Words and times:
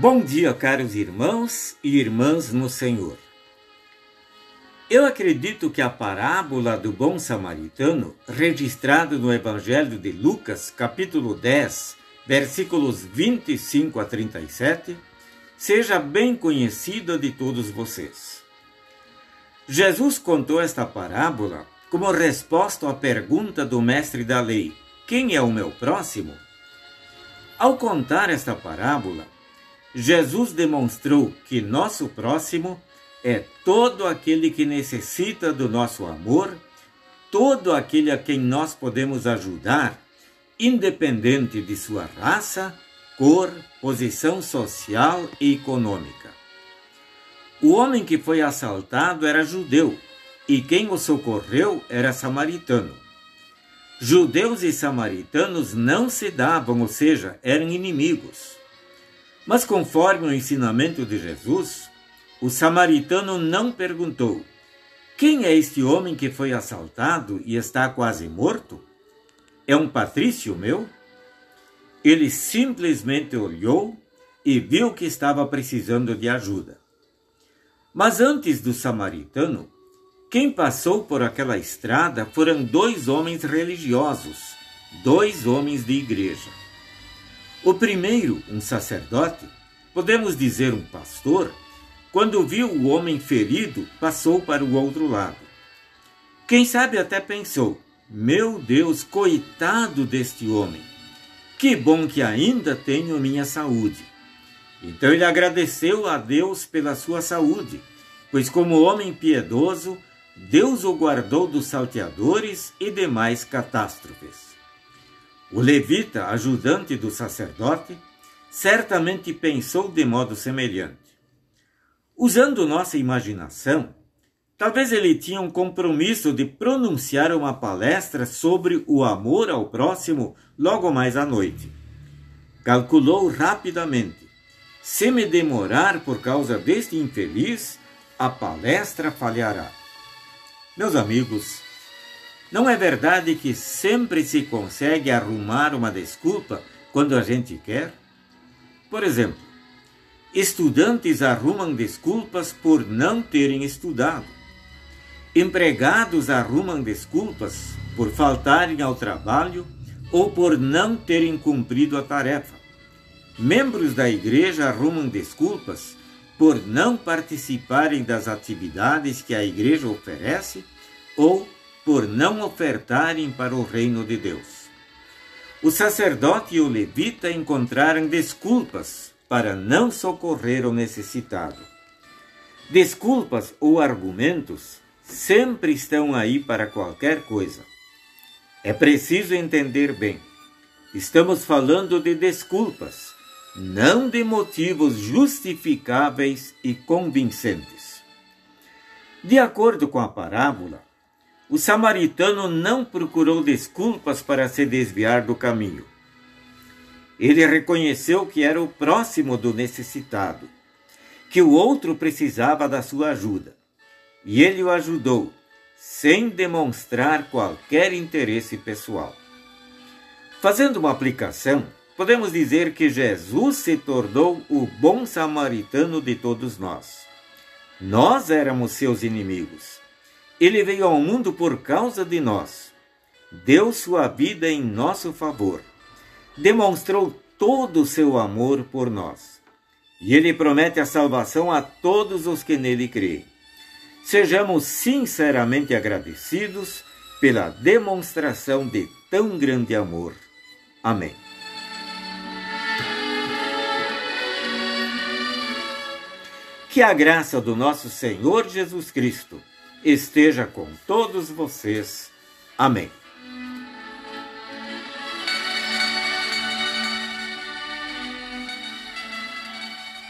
Bom 0.00 0.20
dia, 0.20 0.54
caros 0.54 0.94
irmãos 0.94 1.74
e 1.82 1.98
irmãs 1.98 2.52
no 2.52 2.70
Senhor. 2.70 3.18
Eu 4.88 5.04
acredito 5.04 5.70
que 5.70 5.82
a 5.82 5.90
parábola 5.90 6.76
do 6.76 6.92
bom 6.92 7.18
samaritano, 7.18 8.14
registrada 8.28 9.18
no 9.18 9.32
Evangelho 9.32 9.98
de 9.98 10.12
Lucas, 10.12 10.70
capítulo 10.70 11.34
10, 11.34 11.96
versículos 12.24 13.04
25 13.04 13.98
a 13.98 14.04
37, 14.04 14.96
seja 15.56 15.98
bem 15.98 16.36
conhecida 16.36 17.18
de 17.18 17.32
todos 17.32 17.68
vocês. 17.68 18.40
Jesus 19.68 20.16
contou 20.16 20.60
esta 20.60 20.86
parábola 20.86 21.66
como 21.90 22.08
resposta 22.12 22.88
à 22.88 22.94
pergunta 22.94 23.64
do 23.66 23.82
mestre 23.82 24.22
da 24.22 24.40
lei: 24.40 24.72
Quem 25.08 25.34
é 25.34 25.42
o 25.42 25.50
meu 25.50 25.72
próximo? 25.72 26.34
Ao 27.58 27.76
contar 27.76 28.30
esta 28.30 28.54
parábola, 28.54 29.26
Jesus 29.94 30.52
demonstrou 30.52 31.32
que 31.46 31.60
nosso 31.60 32.08
próximo 32.08 32.80
é 33.24 33.44
todo 33.64 34.06
aquele 34.06 34.50
que 34.50 34.64
necessita 34.64 35.52
do 35.52 35.68
nosso 35.68 36.06
amor, 36.06 36.56
todo 37.30 37.72
aquele 37.72 38.10
a 38.10 38.18
quem 38.18 38.38
nós 38.38 38.74
podemos 38.74 39.26
ajudar, 39.26 40.00
independente 40.58 41.60
de 41.60 41.76
sua 41.76 42.08
raça, 42.18 42.74
cor, 43.16 43.50
posição 43.80 44.40
social 44.40 45.28
e 45.40 45.54
econômica. 45.54 46.30
O 47.60 47.72
homem 47.72 48.04
que 48.04 48.18
foi 48.18 48.40
assaltado 48.40 49.26
era 49.26 49.44
judeu 49.44 49.98
e 50.48 50.62
quem 50.62 50.88
o 50.88 50.96
socorreu 50.96 51.82
era 51.88 52.12
samaritano. 52.12 52.94
Judeus 54.00 54.62
e 54.62 54.72
samaritanos 54.72 55.74
não 55.74 56.08
se 56.08 56.30
davam, 56.30 56.80
ou 56.80 56.88
seja, 56.88 57.38
eram 57.42 57.68
inimigos. 57.68 58.56
Mas 59.48 59.64
conforme 59.64 60.26
o 60.26 60.32
ensinamento 60.34 61.06
de 61.06 61.18
Jesus, 61.18 61.88
o 62.38 62.50
samaritano 62.50 63.38
não 63.38 63.72
perguntou: 63.72 64.44
Quem 65.16 65.46
é 65.46 65.54
este 65.54 65.82
homem 65.82 66.14
que 66.14 66.28
foi 66.28 66.52
assaltado 66.52 67.40
e 67.46 67.56
está 67.56 67.88
quase 67.88 68.28
morto? 68.28 68.78
É 69.66 69.74
um 69.74 69.88
patrício 69.88 70.54
meu? 70.54 70.86
Ele 72.04 72.28
simplesmente 72.28 73.38
olhou 73.38 73.96
e 74.44 74.60
viu 74.60 74.92
que 74.92 75.06
estava 75.06 75.46
precisando 75.46 76.14
de 76.14 76.28
ajuda. 76.28 76.78
Mas 77.94 78.20
antes 78.20 78.60
do 78.60 78.74
samaritano, 78.74 79.66
quem 80.30 80.52
passou 80.52 81.04
por 81.04 81.22
aquela 81.22 81.56
estrada 81.56 82.26
foram 82.26 82.62
dois 82.62 83.08
homens 83.08 83.44
religiosos, 83.44 84.54
dois 85.02 85.46
homens 85.46 85.86
de 85.86 85.94
igreja. 85.94 86.67
O 87.64 87.74
primeiro, 87.74 88.42
um 88.48 88.60
sacerdote, 88.60 89.44
podemos 89.92 90.36
dizer 90.36 90.72
um 90.72 90.82
pastor, 90.82 91.52
quando 92.12 92.46
viu 92.46 92.68
o 92.68 92.86
homem 92.88 93.18
ferido, 93.18 93.86
passou 94.00 94.40
para 94.40 94.64
o 94.64 94.74
outro 94.74 95.08
lado. 95.08 95.36
Quem 96.46 96.64
sabe 96.64 96.98
até 96.98 97.20
pensou: 97.20 97.80
Meu 98.08 98.58
Deus, 98.58 99.02
coitado 99.02 100.06
deste 100.06 100.48
homem! 100.48 100.80
Que 101.58 101.74
bom 101.74 102.06
que 102.06 102.22
ainda 102.22 102.76
tenho 102.76 103.18
minha 103.18 103.44
saúde. 103.44 104.06
Então 104.80 105.12
ele 105.12 105.24
agradeceu 105.24 106.06
a 106.06 106.16
Deus 106.16 106.64
pela 106.64 106.94
sua 106.94 107.20
saúde, 107.20 107.80
pois, 108.30 108.48
como 108.48 108.80
homem 108.80 109.12
piedoso, 109.12 109.98
Deus 110.36 110.84
o 110.84 110.94
guardou 110.94 111.48
dos 111.48 111.66
salteadores 111.66 112.72
e 112.78 112.90
demais 112.92 113.42
catástrofes. 113.42 114.47
O 115.50 115.60
levita, 115.60 116.26
ajudante 116.26 116.94
do 116.96 117.10
sacerdote, 117.10 117.96
certamente 118.50 119.32
pensou 119.32 119.90
de 119.90 120.04
modo 120.04 120.36
semelhante. 120.36 120.98
Usando 122.16 122.66
nossa 122.66 122.98
imaginação, 122.98 123.94
talvez 124.58 124.92
ele 124.92 125.14
tinha 125.14 125.40
um 125.40 125.50
compromisso 125.50 126.32
de 126.32 126.44
pronunciar 126.44 127.32
uma 127.32 127.54
palestra 127.54 128.26
sobre 128.26 128.84
o 128.86 129.02
amor 129.02 129.48
ao 129.48 129.70
próximo 129.70 130.36
logo 130.58 130.90
mais 130.90 131.16
à 131.16 131.24
noite. 131.24 131.72
Calculou 132.62 133.28
rapidamente: 133.28 134.28
se 134.82 135.10
me 135.10 135.24
demorar 135.24 136.00
por 136.00 136.20
causa 136.20 136.58
deste 136.58 136.96
infeliz, 136.96 137.78
a 138.18 138.28
palestra 138.28 139.10
falhará. 139.10 139.70
Meus 140.76 140.94
amigos, 140.94 141.62
não 142.50 142.68
é 142.68 142.76
verdade 142.76 143.34
que 143.34 143.54
sempre 143.54 144.24
se 144.24 144.42
consegue 144.42 145.10
arrumar 145.10 145.74
uma 145.74 145.90
desculpa 145.90 146.62
quando 146.92 147.14
a 147.14 147.22
gente 147.22 147.60
quer? 147.64 147.92
Por 148.90 149.04
exemplo, 149.04 149.38
estudantes 150.34 151.20
arrumam 151.20 151.74
desculpas 151.74 152.52
por 152.52 152.86
não 152.86 153.20
terem 153.20 153.64
estudado. 153.64 154.24
Empregados 155.34 156.30
arrumam 156.30 156.82
desculpas 156.82 157.74
por 157.94 158.10
faltarem 158.10 158.80
ao 158.80 158.94
trabalho 158.94 159.66
ou 160.10 160.30
por 160.30 160.56
não 160.56 160.96
terem 160.96 161.36
cumprido 161.36 161.98
a 161.98 162.02
tarefa. 162.02 162.54
Membros 163.38 163.94
da 163.94 164.08
igreja 164.08 164.68
arrumam 164.68 165.06
desculpas 165.06 165.96
por 166.38 166.66
não 166.66 166.96
participarem 166.96 168.02
das 168.02 168.26
atividades 168.26 169.20
que 169.20 169.34
a 169.34 169.44
igreja 169.44 169.86
oferece 169.86 170.64
ou 171.16 171.46
por 171.84 172.06
não 172.06 172.42
ofertarem 172.42 173.30
para 173.30 173.54
o 173.54 173.62
reino 173.62 174.04
de 174.04 174.16
Deus. 174.16 174.68
O 175.62 175.70
sacerdote 175.70 176.56
e 176.56 176.60
o 176.60 176.68
levita 176.68 177.30
encontraram 177.30 178.06
desculpas 178.06 179.12
para 179.28 179.56
não 179.56 179.90
socorrer 179.90 180.66
o 180.66 180.72
necessitado. 180.72 181.58
Desculpas 182.70 183.54
ou 183.58 183.80
argumentos 183.80 184.78
sempre 185.02 185.72
estão 185.72 186.14
aí 186.14 186.38
para 186.38 186.66
qualquer 186.66 187.22
coisa. 187.22 187.62
É 188.62 188.72
preciso 188.72 189.34
entender 189.34 189.98
bem. 189.98 190.20
Estamos 190.94 191.44
falando 191.44 192.00
de 192.00 192.14
desculpas, 192.14 193.12
não 193.56 194.08
de 194.08 194.22
motivos 194.22 194.98
justificáveis 194.98 196.54
e 196.62 196.74
convincentes. 196.74 198.02
De 199.22 199.38
acordo 199.38 199.88
com 199.88 199.98
a 199.98 200.08
parábola, 200.08 200.82
o 201.50 201.56
samaritano 201.56 202.46
não 202.48 202.84
procurou 202.84 203.42
desculpas 203.42 204.20
para 204.20 204.48
se 204.48 204.66
desviar 204.66 205.22
do 205.22 205.34
caminho. 205.34 205.84
Ele 207.18 207.44
reconheceu 207.46 208.26
que 208.26 208.42
era 208.42 208.60
o 208.60 208.68
próximo 208.68 209.36
do 209.36 209.54
necessitado, 209.54 210.48
que 211.30 211.40
o 211.40 211.50
outro 211.50 211.94
precisava 211.94 212.68
da 212.68 212.82
sua 212.82 213.10
ajuda, 213.10 213.56
e 214.24 214.42
ele 214.42 214.62
o 214.62 214.70
ajudou, 214.70 215.32
sem 215.76 216.28
demonstrar 216.28 217.30
qualquer 217.30 217.92
interesse 217.92 218.56
pessoal. 218.58 219.16
Fazendo 220.40 220.76
uma 220.76 220.90
aplicação, 220.90 221.66
podemos 221.96 222.32
dizer 222.32 222.74
que 222.74 222.90
Jesus 222.90 223.56
se 223.56 223.76
tornou 223.76 224.42
o 224.48 224.66
bom 224.66 225.06
samaritano 225.06 226.00
de 226.00 226.14
todos 226.14 226.58
nós. 226.58 227.06
Nós 227.80 228.30
éramos 228.30 228.72
seus 228.72 229.02
inimigos 229.02 229.78
ele 230.40 230.62
veio 230.62 230.84
ao 230.84 231.00
mundo 231.00 231.32
por 231.32 231.62
causa 231.62 232.04
de 232.04 232.20
nós. 232.20 232.72
Deu 233.44 233.72
sua 233.72 234.08
vida 234.08 234.48
em 234.48 234.62
nosso 234.62 235.12
favor. 235.12 235.60
Demonstrou 236.36 237.10
todo 237.36 237.82
o 237.82 237.86
seu 237.86 238.16
amor 238.16 238.64
por 238.64 238.88
nós. 238.88 239.40
E 240.00 240.14
ele 240.14 240.32
promete 240.32 240.78
a 240.78 240.86
salvação 240.86 241.50
a 241.50 241.60
todos 241.60 242.26
os 242.26 242.42
que 242.42 242.56
nele 242.56 242.86
creem. 242.86 243.24
Sejamos 244.04 244.64
sinceramente 244.64 245.74
agradecidos 245.74 246.84
pela 247.20 247.50
demonstração 247.50 248.66
de 248.66 248.88
tão 249.10 249.36
grande 249.36 249.74
amor. 249.74 250.14
Amém. 250.82 251.14
Que 256.70 256.80
a 256.80 256.94
graça 256.94 257.40
do 257.40 257.56
nosso 257.56 257.90
Senhor 257.90 258.48
Jesus 258.48 258.90
Cristo 258.92 259.42
esteja 259.84 260.46
com 260.46 260.66
todos 260.86 261.28
vocês. 261.30 262.10
Amém. 262.56 262.90